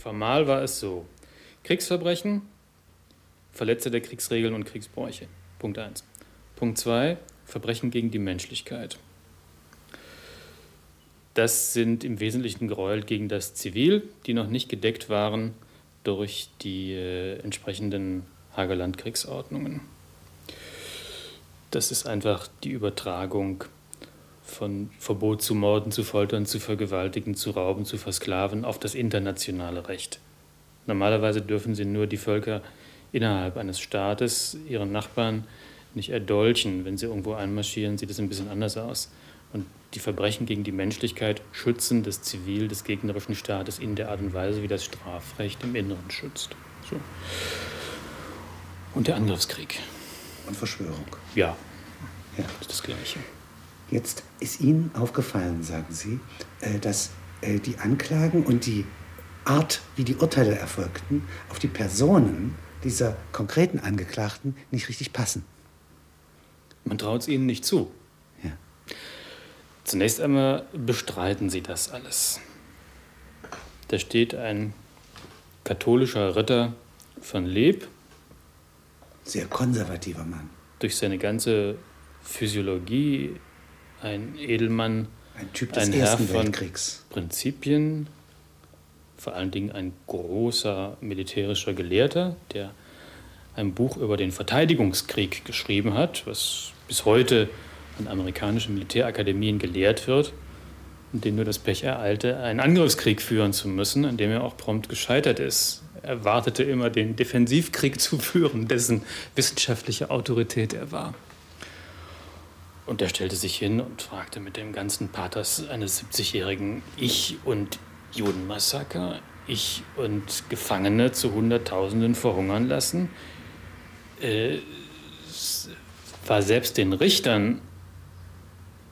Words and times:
Formal 0.00 0.46
war 0.46 0.62
es 0.62 0.80
so. 0.80 1.04
Kriegsverbrechen, 1.62 2.40
Verletzer 3.52 3.90
der 3.90 4.00
Kriegsregeln 4.00 4.54
und 4.54 4.64
Kriegsbräuche. 4.64 5.26
Punkt 5.58 5.78
1. 5.78 6.04
Punkt 6.56 6.78
2. 6.78 7.18
Verbrechen 7.44 7.90
gegen 7.90 8.10
die 8.10 8.18
Menschlichkeit. 8.18 8.98
Das 11.34 11.74
sind 11.74 12.02
im 12.02 12.18
Wesentlichen 12.18 12.66
Gräuel 12.68 13.02
gegen 13.02 13.28
das 13.28 13.54
Zivil, 13.54 14.08
die 14.24 14.32
noch 14.32 14.48
nicht 14.48 14.70
gedeckt 14.70 15.10
waren 15.10 15.54
durch 16.02 16.48
die 16.62 16.94
äh, 16.94 17.38
entsprechenden 17.40 18.24
Hager 18.56 18.76
Landkriegsordnungen. 18.76 19.82
Das 21.70 21.90
ist 21.90 22.06
einfach 22.06 22.48
die 22.64 22.70
Übertragung 22.70 23.64
von 24.50 24.90
Verbot 24.98 25.42
zu 25.42 25.54
morden, 25.54 25.92
zu 25.92 26.04
foltern, 26.04 26.46
zu 26.46 26.58
vergewaltigen, 26.58 27.34
zu 27.34 27.50
rauben, 27.50 27.84
zu 27.84 27.96
versklaven 27.96 28.64
auf 28.64 28.78
das 28.78 28.94
internationale 28.94 29.88
Recht. 29.88 30.20
Normalerweise 30.86 31.40
dürfen 31.40 31.74
sie 31.74 31.84
nur 31.84 32.06
die 32.06 32.16
Völker 32.16 32.62
innerhalb 33.12 33.56
eines 33.56 33.80
Staates 33.80 34.56
ihren 34.68 34.92
Nachbarn 34.92 35.44
nicht 35.94 36.10
erdolchen. 36.10 36.84
Wenn 36.84 36.98
sie 36.98 37.06
irgendwo 37.06 37.34
einmarschieren, 37.34 37.98
sieht 37.98 38.10
es 38.10 38.18
ein 38.18 38.28
bisschen 38.28 38.48
anders 38.48 38.76
aus. 38.76 39.10
Und 39.52 39.66
die 39.94 39.98
Verbrechen 39.98 40.46
gegen 40.46 40.62
die 40.62 40.72
Menschlichkeit 40.72 41.42
schützen 41.52 42.02
das 42.02 42.22
Zivil 42.22 42.68
des 42.68 42.84
gegnerischen 42.84 43.34
Staates 43.34 43.78
in 43.78 43.96
der 43.96 44.10
Art 44.10 44.20
und 44.20 44.32
Weise, 44.32 44.62
wie 44.62 44.68
das 44.68 44.84
Strafrecht 44.84 45.62
im 45.64 45.74
Inneren 45.74 46.10
schützt. 46.10 46.50
So. 46.88 46.96
Und 48.94 49.08
der 49.08 49.16
Angriffskrieg. 49.16 49.80
Und 50.46 50.56
Verschwörung. 50.56 51.06
Ja, 51.34 51.56
ja. 52.36 52.44
das 52.44 52.60
ist 52.62 52.70
das 52.70 52.82
Gleiche. 52.82 53.18
Jetzt 53.90 54.22
ist 54.38 54.60
Ihnen 54.60 54.90
aufgefallen, 54.94 55.62
sagen 55.62 55.92
Sie, 55.92 56.20
äh, 56.60 56.78
dass 56.78 57.10
äh, 57.40 57.58
die 57.58 57.78
Anklagen 57.78 58.44
und 58.44 58.66
die 58.66 58.84
Art, 59.44 59.80
wie 59.96 60.04
die 60.04 60.16
Urteile 60.16 60.56
erfolgten, 60.56 61.26
auf 61.50 61.58
die 61.58 61.68
Personen 61.68 62.54
dieser 62.84 63.16
konkreten 63.32 63.78
Angeklagten 63.80 64.56
nicht 64.70 64.88
richtig 64.88 65.12
passen. 65.12 65.44
Man 66.84 66.98
traut 66.98 67.22
es 67.22 67.28
ihnen 67.28 67.46
nicht 67.46 67.64
zu. 67.64 67.90
Ja. 68.42 68.52
Zunächst 69.84 70.20
einmal 70.20 70.66
bestreiten 70.72 71.50
sie 71.50 71.62
das 71.62 71.90
alles. 71.90 72.40
Da 73.88 73.98
steht 73.98 74.34
ein 74.34 74.72
katholischer 75.64 76.36
Ritter 76.36 76.74
von 77.20 77.44
Leb. 77.44 77.88
Sehr 79.24 79.46
konservativer 79.46 80.24
Mann. 80.24 80.48
Durch 80.78 80.96
seine 80.96 81.18
ganze 81.18 81.76
Physiologie 82.22 83.36
ein 84.02 84.34
Edelmann, 84.38 85.08
ein 85.36 85.52
Typ 85.52 85.72
des 85.72 85.84
ein 85.84 85.92
Ersten 85.92 86.26
Herr 86.26 86.34
von 86.34 86.44
Weltkriegs. 86.44 87.04
Prinzipien, 87.10 88.08
vor 89.16 89.34
allen 89.34 89.50
Dingen 89.50 89.72
ein 89.72 89.92
großer 90.06 90.96
militärischer 91.00 91.74
Gelehrter, 91.74 92.36
der 92.52 92.72
ein 93.56 93.74
Buch 93.74 93.96
über 93.96 94.16
den 94.16 94.32
Verteidigungskrieg 94.32 95.44
geschrieben 95.44 95.94
hat, 95.94 96.26
was 96.26 96.72
bis 96.88 97.04
heute 97.04 97.48
an 97.98 98.08
amerikanischen 98.08 98.74
Militärakademien 98.74 99.58
gelehrt 99.58 100.06
wird 100.06 100.32
und 101.12 101.24
den 101.24 101.36
nur 101.36 101.44
das 101.44 101.58
Pech 101.58 101.82
ereilte, 101.82 102.38
einen 102.38 102.60
Angriffskrieg 102.60 103.20
führen 103.20 103.52
zu 103.52 103.68
müssen, 103.68 104.04
an 104.04 104.16
dem 104.16 104.30
er 104.30 104.44
auch 104.44 104.56
prompt 104.56 104.88
gescheitert 104.88 105.40
ist. 105.40 105.82
Er 106.02 106.24
wartete 106.24 106.62
immer, 106.62 106.88
den 106.88 107.16
Defensivkrieg 107.16 108.00
zu 108.00 108.18
führen, 108.18 108.68
dessen 108.68 109.02
wissenschaftliche 109.34 110.10
Autorität 110.10 110.72
er 110.72 110.92
war. 110.92 111.14
Und 112.90 113.00
er 113.00 113.08
stellte 113.08 113.36
sich 113.36 113.56
hin 113.56 113.80
und 113.80 114.02
fragte 114.02 114.40
mit 114.40 114.56
dem 114.56 114.72
ganzen 114.72 115.10
Pathos 115.10 115.68
eines 115.68 116.02
70-jährigen 116.02 116.82
Ich 116.96 117.36
und 117.44 117.78
Judenmassaker, 118.10 119.20
ich 119.46 119.84
und 119.94 120.42
Gefangene 120.48 121.12
zu 121.12 121.32
Hunderttausenden 121.32 122.16
verhungern 122.16 122.66
lassen, 122.66 123.08
äh, 124.20 124.58
war 126.26 126.42
selbst 126.42 126.78
den 126.78 126.92
Richtern 126.92 127.60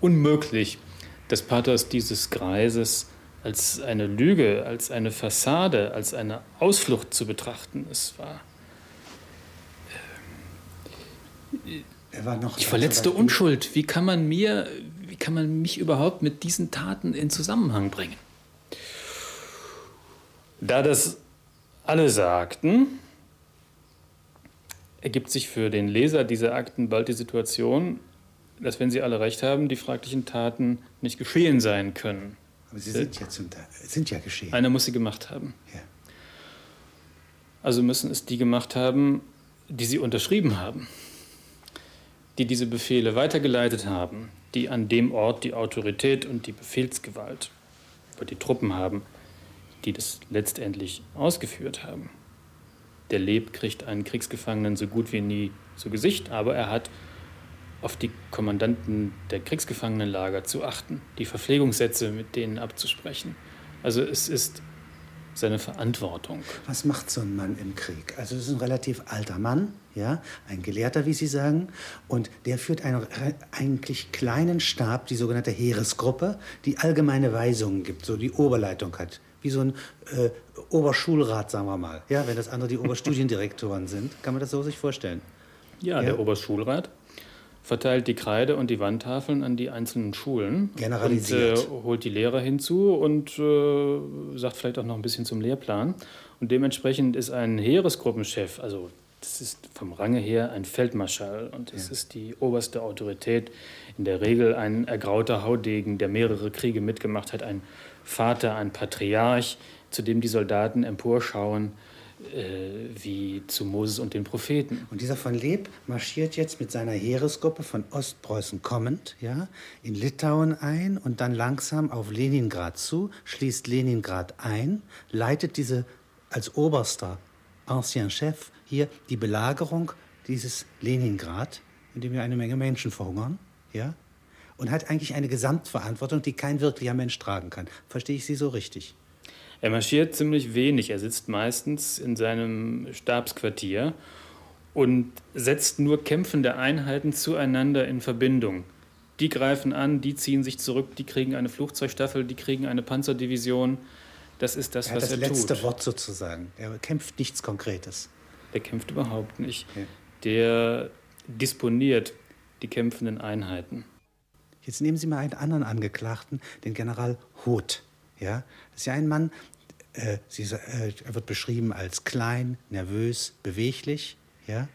unmöglich, 0.00 0.78
das 1.26 1.42
Pathos 1.42 1.88
dieses 1.88 2.30
Greises 2.30 3.08
als 3.42 3.80
eine 3.80 4.06
Lüge, 4.06 4.64
als 4.64 4.92
eine 4.92 5.10
Fassade, 5.10 5.92
als 5.92 6.14
eine 6.14 6.42
Ausflucht 6.60 7.12
zu 7.12 7.26
betrachten. 7.26 7.84
Es 7.90 8.16
war 8.16 8.42
er 12.18 12.24
war 12.24 12.36
noch 12.36 12.56
die 12.56 12.64
verletzte 12.64 13.12
Unschuld. 13.12 13.74
Wie 13.76 13.84
kann 13.84 14.04
man 14.04 14.26
mir, 14.26 14.66
wie 15.06 15.14
kann 15.14 15.34
man 15.34 15.62
mich 15.62 15.78
überhaupt 15.78 16.20
mit 16.20 16.42
diesen 16.42 16.72
Taten 16.72 17.14
in 17.14 17.30
Zusammenhang 17.30 17.90
bringen? 17.90 18.16
Da 20.60 20.82
das 20.82 21.18
alle 21.84 22.10
sagten, 22.10 22.86
ergibt 25.00 25.30
sich 25.30 25.48
für 25.48 25.70
den 25.70 25.86
Leser 25.86 26.24
dieser 26.24 26.54
Akten 26.54 26.88
bald 26.88 27.06
die 27.06 27.12
Situation, 27.12 28.00
dass, 28.60 28.80
wenn 28.80 28.90
sie 28.90 29.00
alle 29.00 29.20
recht 29.20 29.44
haben, 29.44 29.68
die 29.68 29.76
fraglichen 29.76 30.24
Taten 30.24 30.78
nicht 31.00 31.18
geschehen 31.18 31.60
sein 31.60 31.94
können. 31.94 32.36
Aber 32.72 32.80
sie 32.80 32.90
sind 32.90 33.18
ja, 33.20 33.28
zum 33.28 33.48
Teil, 33.48 33.64
sind 33.70 34.10
ja 34.10 34.18
geschehen. 34.18 34.52
Einer 34.52 34.70
muss 34.70 34.84
sie 34.84 34.92
gemacht 34.92 35.30
haben. 35.30 35.54
Ja. 35.72 35.80
Also 37.62 37.84
müssen 37.84 38.10
es 38.10 38.24
die 38.24 38.38
gemacht 38.38 38.74
haben, 38.74 39.20
die 39.68 39.84
sie 39.84 40.00
unterschrieben 40.00 40.58
haben, 40.58 40.88
die 42.38 42.46
diese 42.46 42.66
Befehle 42.66 43.14
weitergeleitet 43.14 43.86
haben, 43.86 44.30
die 44.54 44.68
an 44.68 44.88
dem 44.88 45.12
Ort 45.12 45.44
die 45.44 45.54
Autorität 45.54 46.24
und 46.24 46.46
die 46.46 46.52
Befehlsgewalt 46.52 47.50
über 48.16 48.24
die 48.24 48.36
Truppen 48.36 48.74
haben, 48.74 49.02
die 49.84 49.92
das 49.92 50.20
letztendlich 50.30 51.02
ausgeführt 51.14 51.84
haben. 51.84 52.10
Der 53.10 53.18
Leb 53.18 53.52
kriegt 53.52 53.84
einen 53.84 54.04
Kriegsgefangenen 54.04 54.76
so 54.76 54.86
gut 54.86 55.12
wie 55.12 55.20
nie 55.20 55.50
zu 55.76 55.90
Gesicht, 55.90 56.30
aber 56.30 56.54
er 56.54 56.70
hat 56.70 56.90
auf 57.80 57.96
die 57.96 58.10
Kommandanten 58.30 59.14
der 59.30 59.40
Kriegsgefangenenlager 59.40 60.44
zu 60.44 60.64
achten, 60.64 61.00
die 61.18 61.24
Verpflegungssätze 61.24 62.10
mit 62.10 62.36
denen 62.36 62.58
abzusprechen. 62.58 63.36
Also 63.82 64.02
es 64.02 64.28
ist 64.28 64.62
seine 65.38 65.58
Verantwortung. 65.58 66.42
Was 66.66 66.84
macht 66.84 67.10
so 67.10 67.20
ein 67.20 67.36
Mann 67.36 67.56
im 67.60 67.74
Krieg? 67.74 68.14
Also 68.18 68.34
das 68.34 68.46
ist 68.46 68.54
ein 68.54 68.58
relativ 68.58 69.02
alter 69.06 69.38
Mann, 69.38 69.72
ja, 69.94 70.22
ein 70.48 70.62
Gelehrter, 70.62 71.06
wie 71.06 71.14
Sie 71.14 71.26
sagen, 71.26 71.68
und 72.08 72.30
der 72.46 72.58
führt 72.58 72.84
einen 72.84 73.06
eigentlich 73.52 74.12
kleinen 74.12 74.60
Stab, 74.60 75.06
die 75.06 75.16
sogenannte 75.16 75.50
Heeresgruppe, 75.50 76.38
die 76.64 76.78
allgemeine 76.78 77.32
Weisungen 77.32 77.82
gibt, 77.82 78.04
so 78.04 78.16
die 78.16 78.32
Oberleitung 78.32 78.96
hat 78.98 79.20
wie 79.40 79.50
so 79.50 79.60
ein 79.60 79.74
äh, 80.16 80.30
Oberschulrat, 80.70 81.50
sagen 81.50 81.66
wir 81.66 81.76
mal. 81.76 82.02
Ja, 82.08 82.26
wenn 82.26 82.36
das 82.36 82.48
andere 82.48 82.68
die 82.68 82.78
Oberstudiendirektoren 82.78 83.86
sind. 83.86 84.20
Kann 84.22 84.34
man 84.34 84.40
das 84.40 84.50
so 84.50 84.62
sich 84.62 84.76
vorstellen? 84.76 85.22
Ja, 85.80 85.96
ja, 85.96 86.02
der 86.02 86.18
Oberschulrat 86.18 86.90
verteilt 87.68 88.08
die 88.08 88.14
Kreide 88.14 88.56
und 88.56 88.70
die 88.70 88.80
Wandtafeln 88.80 89.44
an 89.44 89.56
die 89.56 89.68
einzelnen 89.68 90.14
Schulen. 90.14 90.70
Generalisiert. 90.76 91.68
Und 91.68 91.80
äh, 91.80 91.84
holt 91.84 92.04
die 92.04 92.08
Lehrer 92.08 92.40
hinzu 92.40 92.94
und 92.94 93.38
äh, 93.38 94.38
sagt 94.38 94.56
vielleicht 94.56 94.78
auch 94.78 94.84
noch 94.84 94.94
ein 94.94 95.02
bisschen 95.02 95.26
zum 95.26 95.42
Lehrplan. 95.42 95.94
Und 96.40 96.50
dementsprechend 96.50 97.14
ist 97.14 97.30
ein 97.30 97.58
Heeresgruppenchef, 97.58 98.58
also 98.60 98.90
das 99.20 99.40
ist 99.40 99.68
vom 99.74 99.92
Range 99.92 100.18
her 100.18 100.52
ein 100.52 100.64
Feldmarschall 100.64 101.50
und 101.54 101.74
es 101.74 101.86
ja. 101.86 101.92
ist 101.92 102.14
die 102.14 102.34
oberste 102.40 102.82
Autorität, 102.82 103.50
in 103.98 104.04
der 104.04 104.20
Regel 104.20 104.54
ein 104.54 104.86
ergrauter 104.86 105.44
Haudegen, 105.44 105.98
der 105.98 106.08
mehrere 106.08 106.50
Kriege 106.50 106.80
mitgemacht 106.80 107.32
hat, 107.32 107.42
ein 107.42 107.60
Vater, 108.04 108.54
ein 108.54 108.72
Patriarch, 108.72 109.58
zu 109.90 110.02
dem 110.02 110.20
die 110.20 110.28
Soldaten 110.28 110.84
emporschauen, 110.84 111.72
wie 112.20 113.42
zu 113.46 113.64
Moses 113.64 113.98
und 113.98 114.14
den 114.14 114.24
Propheten. 114.24 114.86
Und 114.90 115.00
dieser 115.00 115.16
von 115.16 115.34
Leb 115.34 115.68
marschiert 115.86 116.36
jetzt 116.36 116.60
mit 116.60 116.70
seiner 116.70 116.92
Heeresgruppe 116.92 117.62
von 117.62 117.84
Ostpreußen 117.90 118.62
kommend 118.62 119.16
ja, 119.20 119.48
in 119.82 119.94
Litauen 119.94 120.54
ein 120.54 120.98
und 120.98 121.20
dann 121.20 121.34
langsam 121.34 121.90
auf 121.90 122.10
Leningrad 122.10 122.76
zu, 122.76 123.10
schließt 123.24 123.66
Leningrad 123.66 124.34
ein, 124.38 124.82
leitet 125.10 125.56
diese 125.56 125.84
als 126.30 126.56
oberster 126.56 127.18
Ancien 127.66 128.10
Chef 128.10 128.50
hier 128.64 128.88
die 129.08 129.16
Belagerung 129.16 129.92
dieses 130.26 130.66
Leningrad, 130.80 131.62
in 131.94 132.00
dem 132.00 132.14
ja 132.14 132.22
eine 132.22 132.36
Menge 132.36 132.56
Menschen 132.56 132.90
verhungern. 132.90 133.38
Ja? 133.72 133.94
und 134.58 134.70
hat 134.70 134.90
eigentlich 134.90 135.14
eine 135.14 135.28
Gesamtverantwortung, 135.28 136.20
die 136.20 136.34
kein 136.34 136.60
wirklicher 136.60 136.92
Mensch 136.92 137.18
tragen 137.18 137.48
kann. 137.48 137.68
Verstehe 137.88 138.16
ich 138.16 138.26
Sie 138.26 138.34
so 138.34 138.48
richtig? 138.48 138.94
Er 139.60 139.70
marschiert 139.70 140.14
ziemlich 140.14 140.54
wenig. 140.54 140.90
Er 140.90 140.98
sitzt 140.98 141.28
meistens 141.28 141.98
in 141.98 142.16
seinem 142.16 142.88
Stabsquartier 142.92 143.94
und 144.74 145.12
setzt 145.34 145.80
nur 145.80 146.04
kämpfende 146.04 146.56
Einheiten 146.56 147.12
zueinander 147.12 147.88
in 147.88 148.00
Verbindung. 148.00 148.64
Die 149.20 149.28
greifen 149.28 149.72
an, 149.72 150.00
die 150.00 150.14
ziehen 150.14 150.44
sich 150.44 150.58
zurück, 150.58 150.94
die 150.94 151.04
kriegen 151.04 151.34
eine 151.34 151.48
Flugzeugstaffel, 151.48 152.24
die 152.24 152.36
kriegen 152.36 152.66
eine 152.66 152.82
Panzerdivision. 152.82 153.78
Das 154.38 154.54
ist 154.54 154.76
das, 154.76 154.88
er 154.88 154.96
was 154.96 155.10
er 155.10 155.16
tut. 155.16 155.22
Das 155.22 155.30
letzte 155.30 155.62
Wort 155.64 155.82
sozusagen. 155.82 156.52
Er 156.56 156.78
kämpft 156.78 157.18
nichts 157.18 157.42
Konkretes. 157.42 158.08
Der 158.54 158.60
kämpft 158.60 158.92
überhaupt 158.92 159.40
nicht. 159.40 159.66
Ja. 159.74 159.82
Der 160.22 160.90
disponiert 161.26 162.12
die 162.62 162.68
kämpfenden 162.68 163.20
Einheiten. 163.20 163.84
Jetzt 164.62 164.80
nehmen 164.80 164.96
Sie 164.96 165.06
mal 165.06 165.18
einen 165.18 165.32
anderen 165.32 165.62
Angeklagten, 165.64 166.40
den 166.64 166.74
General 166.74 167.18
Hoth. 167.44 167.82
Ja? 168.20 168.44
Das 168.72 168.82
ist 168.82 168.86
ja 168.86 168.92
ein 168.94 169.08
Mann, 169.08 169.30
äh, 169.94 170.18
sie, 170.28 170.42
äh, 170.42 170.92
er 171.04 171.14
wird 171.14 171.26
beschrieben 171.26 171.72
als 171.72 172.04
klein, 172.04 172.58
nervös, 172.70 173.34
beweglich, 173.42 174.16
ja, 174.46 174.68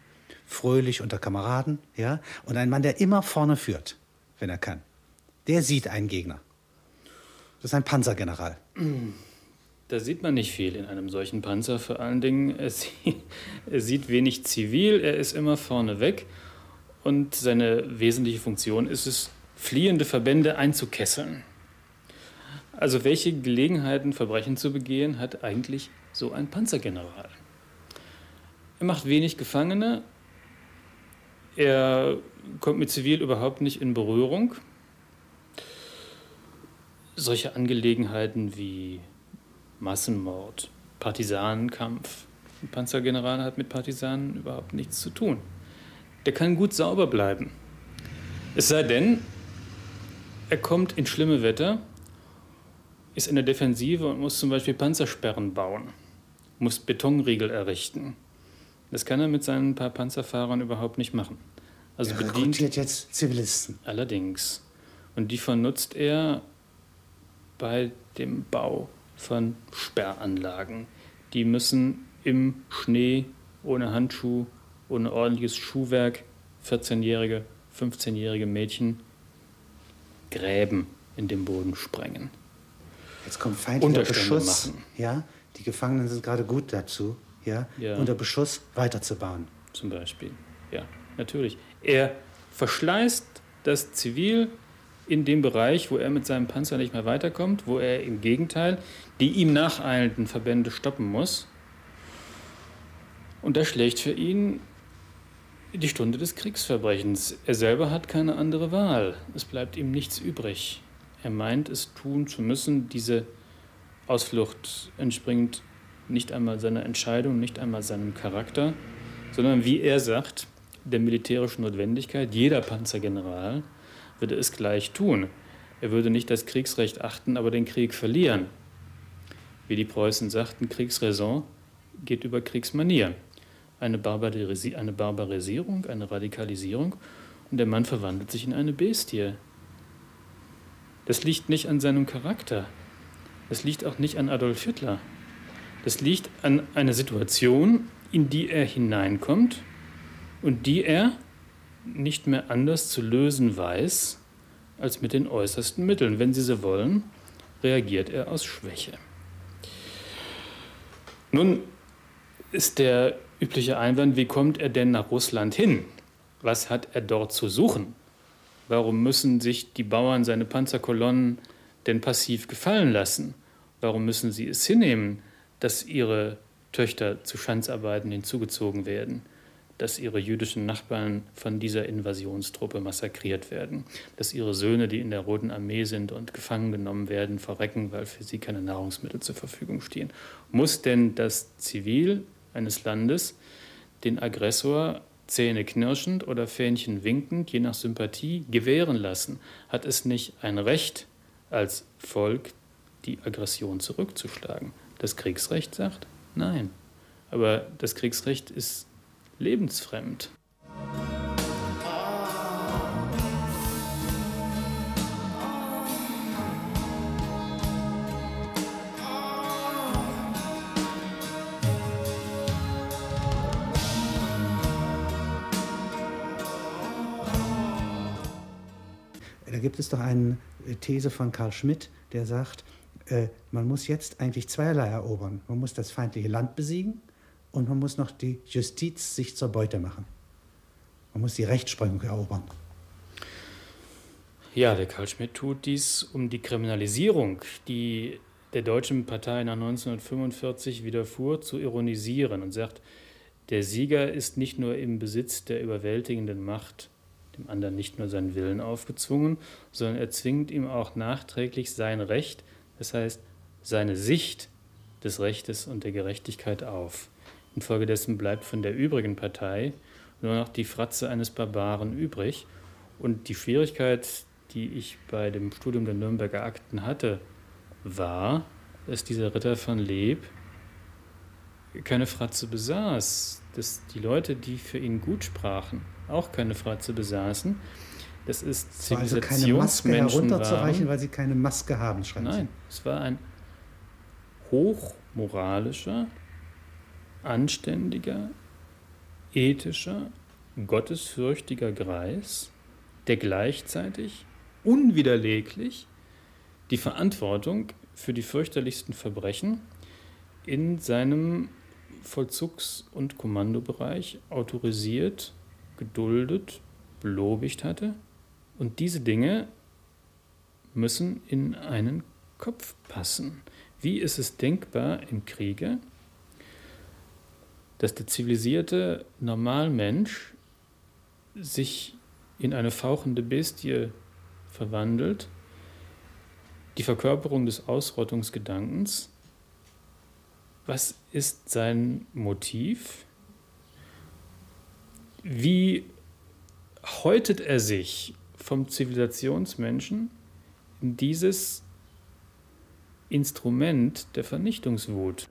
fröhlich 0.45 1.01
unter 1.01 1.17
Kameraden, 1.17 1.79
ja, 1.95 2.19
und 2.45 2.57
ein 2.57 2.69
Mann, 2.69 2.81
der 2.81 2.99
immer 2.99 3.21
vorne 3.23 3.55
führt, 3.55 3.97
wenn 4.39 4.49
er 4.49 4.57
kann. 4.57 4.81
Der 5.47 5.61
sieht 5.61 5.87
einen 5.87 6.07
Gegner. 6.07 6.39
Das 7.61 7.71
ist 7.71 7.75
ein 7.75 7.83
Panzergeneral. 7.83 8.57
Da 9.87 9.99
sieht 9.99 10.23
man 10.23 10.33
nicht 10.33 10.51
viel 10.51 10.75
in 10.75 10.85
einem 10.85 11.09
solchen 11.09 11.41
Panzer. 11.41 11.79
Vor 11.79 11.99
allen 11.99 12.19
Dingen, 12.19 12.57
er 12.57 12.69
sieht, 12.69 12.91
er 13.71 13.79
sieht 13.79 14.09
wenig 14.09 14.43
zivil, 14.45 14.99
er 15.01 15.17
ist 15.17 15.33
immer 15.33 15.55
vorne 15.55 15.99
weg 15.99 16.25
und 17.03 17.35
seine 17.35 17.99
wesentliche 17.99 18.39
Funktion 18.39 18.87
ist 18.87 19.05
es, 19.05 19.29
fliehende 19.55 20.03
Verbände 20.03 20.57
einzukesseln. 20.57 21.43
Also 22.83 23.05
welche 23.05 23.31
Gelegenheiten, 23.31 24.11
Verbrechen 24.11 24.57
zu 24.57 24.73
begehen, 24.73 25.17
hat 25.17 25.41
eigentlich 25.41 25.89
so 26.11 26.33
ein 26.33 26.47
Panzergeneral? 26.47 27.29
Er 28.77 28.85
macht 28.85 29.05
wenig 29.05 29.37
Gefangene, 29.37 30.03
er 31.55 32.17
kommt 32.59 32.79
mit 32.79 32.89
Zivil 32.89 33.21
überhaupt 33.21 33.61
nicht 33.61 33.81
in 33.81 33.93
Berührung. 33.93 34.55
Solche 37.15 37.55
Angelegenheiten 37.55 38.57
wie 38.57 38.99
Massenmord, 39.79 40.69
Partisanenkampf, 40.99 42.25
ein 42.61 42.67
Panzergeneral 42.67 43.43
hat 43.43 43.57
mit 43.57 43.69
Partisanen 43.69 44.35
überhaupt 44.35 44.73
nichts 44.73 44.99
zu 44.99 45.09
tun. 45.09 45.37
Der 46.25 46.33
kann 46.33 46.57
gut 46.57 46.73
sauber 46.73 47.07
bleiben. 47.07 47.49
Es 48.55 48.67
sei 48.67 48.83
denn, 48.83 49.21
er 50.49 50.57
kommt 50.57 50.97
in 50.97 51.05
schlimme 51.05 51.43
Wetter, 51.43 51.79
ist 53.15 53.27
in 53.27 53.35
der 53.35 53.43
Defensive 53.43 54.07
und 54.07 54.19
muss 54.19 54.39
zum 54.39 54.49
Beispiel 54.49 54.73
Panzersperren 54.73 55.53
bauen, 55.53 55.89
muss 56.59 56.79
Betonriegel 56.79 57.49
errichten. 57.49 58.15
Das 58.91 59.05
kann 59.05 59.19
er 59.19 59.27
mit 59.27 59.43
seinen 59.43 59.75
paar 59.75 59.89
Panzerfahrern 59.89 60.61
überhaupt 60.61 60.97
nicht 60.97 61.13
machen. 61.13 61.37
Also 61.97 62.11
er 62.11 62.23
bedient 62.23 62.59
jetzt 62.59 63.13
Zivilisten. 63.13 63.79
Allerdings. 63.85 64.63
Und 65.15 65.31
die 65.31 65.37
vernutzt 65.37 65.95
er 65.95 66.41
bei 67.57 67.91
dem 68.17 68.45
Bau 68.49 68.89
von 69.15 69.55
Sperranlagen. 69.71 70.87
Die 71.33 71.45
müssen 71.45 72.05
im 72.23 72.63
Schnee, 72.69 73.25
ohne 73.63 73.91
Handschuh, 73.91 74.45
ohne 74.89 75.11
ordentliches 75.11 75.55
Schuhwerk, 75.55 76.23
14-jährige, 76.67 77.43
15-jährige 77.79 78.45
Mädchen 78.45 78.99
Gräben 80.29 80.87
in 81.15 81.27
den 81.27 81.45
Boden 81.45 81.75
sprengen. 81.75 82.31
Jetzt 83.25 83.39
kommt 83.39 83.57
feindlicher 83.57 84.03
Beschuss. 84.03 84.67
Machen. 84.67 84.83
Ja, 84.97 85.23
die 85.57 85.63
Gefangenen 85.63 86.07
sind 86.07 86.23
gerade 86.23 86.43
gut 86.43 86.73
dazu, 86.73 87.15
ja, 87.45 87.67
ja, 87.77 87.95
unter 87.97 88.15
Beschuss 88.15 88.61
weiterzubauen. 88.75 89.47
Zum 89.73 89.89
Beispiel, 89.89 90.31
ja, 90.71 90.85
natürlich. 91.17 91.57
Er 91.81 92.15
verschleißt 92.51 93.25
das 93.63 93.93
Zivil 93.93 94.49
in 95.07 95.25
dem 95.25 95.41
Bereich, 95.41 95.91
wo 95.91 95.97
er 95.97 96.09
mit 96.09 96.25
seinem 96.25 96.47
Panzer 96.47 96.77
nicht 96.77 96.93
mehr 96.93 97.05
weiterkommt, 97.05 97.67
wo 97.67 97.79
er 97.79 98.03
im 98.03 98.21
Gegenteil 98.21 98.77
die 99.19 99.31
ihm 99.31 99.53
nacheilenden 99.53 100.27
Verbände 100.27 100.71
stoppen 100.71 101.05
muss. 101.05 101.47
Und 103.41 103.57
das 103.57 103.67
schlägt 103.67 103.99
für 103.99 104.11
ihn 104.11 104.59
die 105.73 105.89
Stunde 105.89 106.17
des 106.17 106.35
Kriegsverbrechens. 106.35 107.37
Er 107.45 107.55
selber 107.55 107.91
hat 107.91 108.07
keine 108.07 108.35
andere 108.35 108.71
Wahl. 108.71 109.15
Es 109.35 109.45
bleibt 109.45 109.75
ihm 109.75 109.91
nichts 109.91 110.19
übrig. 110.19 110.81
Er 111.23 111.29
meint, 111.29 111.69
es 111.69 111.93
tun 111.93 112.27
zu 112.27 112.41
müssen. 112.41 112.89
Diese 112.89 113.25
Ausflucht 114.07 114.91
entspringt 114.97 115.63
nicht 116.09 116.31
einmal 116.31 116.59
seiner 116.59 116.85
Entscheidung, 116.85 117.39
nicht 117.39 117.59
einmal 117.59 117.81
seinem 117.81 118.13
Charakter, 118.13 118.73
sondern 119.31 119.63
wie 119.63 119.79
er 119.81 119.99
sagt, 119.99 120.47
der 120.83 120.99
militärischen 120.99 121.61
Notwendigkeit. 121.61 122.35
Jeder 122.35 122.61
Panzergeneral 122.61 123.63
würde 124.19 124.35
es 124.35 124.51
gleich 124.51 124.91
tun. 124.91 125.27
Er 125.81 125.91
würde 125.91 126.09
nicht 126.09 126.29
das 126.29 126.45
Kriegsrecht 126.45 127.01
achten, 127.01 127.37
aber 127.37 127.51
den 127.51 127.65
Krieg 127.65 127.93
verlieren. 127.93 128.47
Wie 129.67 129.75
die 129.75 129.85
Preußen 129.85 130.29
sagten, 130.29 130.67
Kriegsraison 130.67 131.43
geht 132.03 132.25
über 132.25 132.41
Kriegsmanier 132.41 133.15
eine, 133.79 133.97
Barbarisi 133.97 134.75
eine 134.75 134.93
Barbarisierung, 134.93 135.85
eine 135.85 136.09
Radikalisierung 136.09 136.95
und 137.51 137.57
der 137.57 137.67
Mann 137.67 137.85
verwandelt 137.85 138.31
sich 138.31 138.45
in 138.45 138.53
eine 138.53 138.73
Bestie. 138.73 139.33
Das 141.05 141.23
liegt 141.23 141.49
nicht 141.49 141.67
an 141.67 141.79
seinem 141.79 142.05
Charakter. 142.05 142.65
Das 143.49 143.63
liegt 143.63 143.85
auch 143.85 143.99
nicht 143.99 144.17
an 144.17 144.29
Adolf 144.29 144.63
Hitler. 144.63 144.99
Das 145.83 145.99
liegt 145.99 146.29
an 146.41 146.63
einer 146.75 146.93
Situation, 146.93 147.89
in 148.11 148.29
die 148.29 148.49
er 148.49 148.65
hineinkommt 148.65 149.61
und 150.41 150.65
die 150.65 150.83
er 150.83 151.11
nicht 151.85 152.27
mehr 152.27 152.49
anders 152.49 152.89
zu 152.89 153.01
lösen 153.01 153.57
weiß 153.57 154.19
als 154.77 155.01
mit 155.01 155.13
den 155.13 155.27
äußersten 155.27 155.85
Mitteln. 155.85 156.19
Wenn 156.19 156.33
Sie 156.33 156.41
so 156.41 156.61
wollen, 156.63 157.03
reagiert 157.63 158.09
er 158.09 158.31
aus 158.31 158.45
Schwäche. 158.45 158.93
Nun 161.31 161.61
ist 162.51 162.79
der 162.79 163.17
übliche 163.39 163.77
Einwand, 163.77 164.15
wie 164.15 164.25
kommt 164.25 164.59
er 164.59 164.69
denn 164.69 164.91
nach 164.91 165.11
Russland 165.11 165.55
hin? 165.55 165.83
Was 166.41 166.69
hat 166.69 166.89
er 166.93 167.01
dort 167.01 167.33
zu 167.33 167.49
suchen? 167.49 167.95
Warum 168.67 169.03
müssen 169.03 169.41
sich 169.41 169.73
die 169.73 169.83
Bauern 169.83 170.23
seine 170.23 170.45
Panzerkolonnen 170.45 171.37
denn 171.85 172.01
passiv 172.01 172.47
gefallen 172.47 172.91
lassen? 172.91 173.33
Warum 173.81 174.05
müssen 174.05 174.31
sie 174.31 174.47
es 174.47 174.65
hinnehmen, 174.65 175.19
dass 175.59 175.85
ihre 175.85 176.37
Töchter 176.71 177.23
zu 177.23 177.37
Schanzarbeiten 177.37 178.11
hinzugezogen 178.11 178.85
werden, 178.85 179.21
dass 179.77 179.99
ihre 179.99 180.19
jüdischen 180.19 180.65
Nachbarn 180.65 181.23
von 181.33 181.59
dieser 181.59 181.87
Invasionstruppe 181.87 182.79
massakriert 182.79 183.51
werden, 183.51 183.85
dass 184.17 184.33
ihre 184.33 184.53
Söhne, 184.53 184.87
die 184.87 184.99
in 184.99 185.11
der 185.11 185.21
Roten 185.21 185.51
Armee 185.51 185.83
sind 185.83 186.11
und 186.11 186.33
gefangen 186.33 186.71
genommen 186.71 187.09
werden, 187.09 187.39
verrecken, 187.39 187.91
weil 187.91 188.05
für 188.05 188.23
sie 188.23 188.39
keine 188.39 188.61
Nahrungsmittel 188.61 189.19
zur 189.19 189.35
Verfügung 189.35 189.81
stehen? 189.81 190.11
Muss 190.51 190.81
denn 190.81 191.15
das 191.15 191.57
Zivil 191.57 192.23
eines 192.53 192.83
Landes 192.83 193.35
den 194.03 194.19
Aggressor 194.19 195.01
zähneknirschend 195.27 196.27
oder 196.27 196.47
Fähnchen 196.47 197.03
winkend, 197.03 197.51
je 197.51 197.59
nach 197.59 197.73
Sympathie, 197.73 198.45
gewähren 198.49 198.95
lassen? 198.95 199.39
Hat 199.69 199.85
es 199.85 200.05
nicht 200.05 200.33
ein 200.41 200.57
Recht 200.57 201.07
als 201.49 201.85
Volk, 201.97 202.53
die 203.05 203.19
Aggression 203.23 203.79
zurückzuschlagen? 203.79 204.73
Das 204.99 205.15
Kriegsrecht 205.15 205.75
sagt 205.75 206.07
nein. 206.35 206.69
Aber 207.31 207.67
das 207.77 207.95
Kriegsrecht 207.95 208.51
ist 208.51 208.87
lebensfremd. 209.39 210.29
Gibt 229.63 229.79
es 229.79 229.89
doch 229.89 229.99
eine 229.99 230.37
These 230.81 231.09
von 231.09 231.31
Karl 231.31 231.51
Schmidt, 231.51 231.89
der 232.11 232.27
sagt, 232.27 232.63
äh, 233.07 233.29
man 233.51 233.67
muss 233.67 233.87
jetzt 233.87 234.21
eigentlich 234.21 234.47
zweierlei 234.47 234.87
erobern. 234.87 235.41
Man 235.47 235.59
muss 235.59 235.73
das 235.73 235.89
feindliche 235.89 236.27
Land 236.27 236.55
besiegen 236.55 237.01
und 237.51 237.67
man 237.67 237.79
muss 237.79 237.97
noch 237.97 238.11
die 238.11 238.39
Justiz 238.45 239.15
sich 239.15 239.35
zur 239.35 239.49
Beute 239.49 239.79
machen. 239.79 240.05
Man 241.13 241.21
muss 241.21 241.35
die 241.35 241.45
Rechtsprechung 241.45 242.01
erobern. 242.01 242.43
Ja, 244.53 244.75
der 244.75 244.85
Karl 244.85 245.07
Schmidt 245.07 245.33
tut 245.33 245.65
dies, 245.65 246.03
um 246.03 246.29
die 246.29 246.39
Kriminalisierung, 246.39 247.41
die 247.67 248.19
der 248.53 248.61
deutschen 248.61 249.05
Partei 249.05 249.43
nach 249.43 249.53
1945 249.53 250.83
widerfuhr, 250.83 251.41
zu 251.41 251.57
ironisieren 251.57 252.43
und 252.43 252.51
sagt, 252.51 252.81
der 253.49 253.63
Sieger 253.63 254.11
ist 254.11 254.37
nicht 254.37 254.59
nur 254.59 254.77
im 254.77 254.99
Besitz 254.99 255.43
der 255.43 255.61
überwältigenden 255.63 256.43
Macht, 256.43 256.89
dem 257.37 257.49
anderen 257.49 257.75
nicht 257.75 257.99
nur 257.99 258.09
seinen 258.09 258.35
Willen 258.35 258.61
aufgezwungen, 258.61 259.37
sondern 259.71 259.97
er 259.97 260.09
zwingt 260.09 260.51
ihm 260.51 260.67
auch 260.67 260.95
nachträglich 260.95 261.73
sein 261.73 262.01
Recht, 262.01 262.43
das 262.77 262.93
heißt 262.93 263.21
seine 263.61 263.95
Sicht 263.95 264.49
des 265.03 265.19
Rechtes 265.19 265.67
und 265.67 265.83
der 265.83 265.91
Gerechtigkeit 265.91 266.63
auf. 266.63 267.09
Infolgedessen 267.55 268.17
bleibt 268.17 268.43
von 268.43 268.61
der 268.61 268.75
übrigen 268.75 269.15
Partei 269.15 269.73
nur 270.21 270.35
noch 270.35 270.49
die 270.49 270.63
Fratze 270.63 271.09
eines 271.09 271.29
Barbaren 271.29 271.97
übrig. 271.97 272.47
Und 272.97 273.27
die 273.27 273.35
Schwierigkeit, 273.35 274.07
die 274.51 274.67
ich 274.67 274.97
bei 275.11 275.29
dem 275.29 275.51
Studium 275.51 275.85
der 275.85 275.93
Nürnberger 275.93 276.43
Akten 276.43 276.85
hatte, 276.85 277.19
war, 277.83 278.45
dass 278.87 279.03
dieser 279.03 279.35
Ritter 279.35 279.55
von 279.55 279.77
Leb 279.77 280.23
keine 281.83 282.05
Fratze 282.05 282.47
besaß, 282.47 283.41
dass 283.55 283.85
die 283.87 283.99
Leute, 283.99 284.35
die 284.35 284.57
für 284.57 284.77
ihn 284.77 285.01
gut 285.01 285.23
sprachen, 285.23 285.81
auch 286.07 286.31
keine 286.31 286.55
Fratze 286.55 286.93
besaßen. 286.93 287.55
Das 288.25 288.41
ist 288.41 288.81
Zivilisationsmenschen 288.81 289.21
also 289.21 289.43
keine 289.47 289.57
Maske 289.57 290.15
herunterzureichen, 290.15 290.87
weil 290.87 290.99
sie 290.99 291.09
keine 291.09 291.35
Maske 291.35 291.77
haben, 291.77 292.05
schreiben 292.05 292.25
Nein, 292.25 292.47
Sie. 292.69 292.77
es 292.77 292.85
war 292.85 293.01
ein 293.01 293.19
hoch 294.49 294.93
moralischer, 295.13 296.07
anständiger, 297.23 298.29
ethischer, 299.33 300.11
gottesfürchtiger 300.67 301.71
Greis, 301.71 302.51
der 303.07 303.17
gleichzeitig 303.17 304.25
unwiderleglich 304.63 305.87
die 306.69 306.77
Verantwortung 306.77 307.67
für 307.93 308.13
die 308.13 308.21
fürchterlichsten 308.21 308.93
Verbrechen 308.93 309.61
in 310.45 310.79
seinem 310.79 311.49
Vollzugs- 312.03 312.85
und 312.91 313.17
Kommandobereich 313.17 314.19
autorisiert, 314.29 315.33
geduldet, 315.83 316.61
belobigt 317.01 317.63
hatte. 317.63 317.93
Und 318.57 318.79
diese 318.79 319.01
Dinge 319.01 319.47
müssen 320.73 321.21
in 321.27 321.55
einen 321.55 322.03
Kopf 322.37 322.75
passen. 322.87 323.41
Wie 323.81 323.99
ist 323.99 324.17
es 324.17 324.37
denkbar 324.37 325.01
im 325.09 325.25
Kriege, 325.25 325.77
dass 327.77 327.93
der 327.93 328.07
zivilisierte 328.07 329.05
Normalmensch 329.19 330.33
sich 331.35 331.95
in 332.39 332.53
eine 332.53 332.71
fauchende 332.71 333.21
Bestie 333.21 333.89
verwandelt, 334.49 335.27
die 336.77 336.83
Verkörperung 336.83 337.45
des 337.45 337.67
Ausrottungsgedankens. 337.67 339.09
Was 340.65 340.95
ist 341.11 341.49
sein 341.49 342.05
Motiv? 342.13 343.05
Wie 345.23 345.85
häutet 346.83 347.39
er 347.39 347.61
sich 347.61 348.13
vom 348.35 348.67
Zivilisationsmenschen 348.67 350.11
in 350.81 350.97
dieses 350.97 351.63
Instrument 353.07 354.05
der 354.15 354.25
Vernichtungswut? 354.25 355.29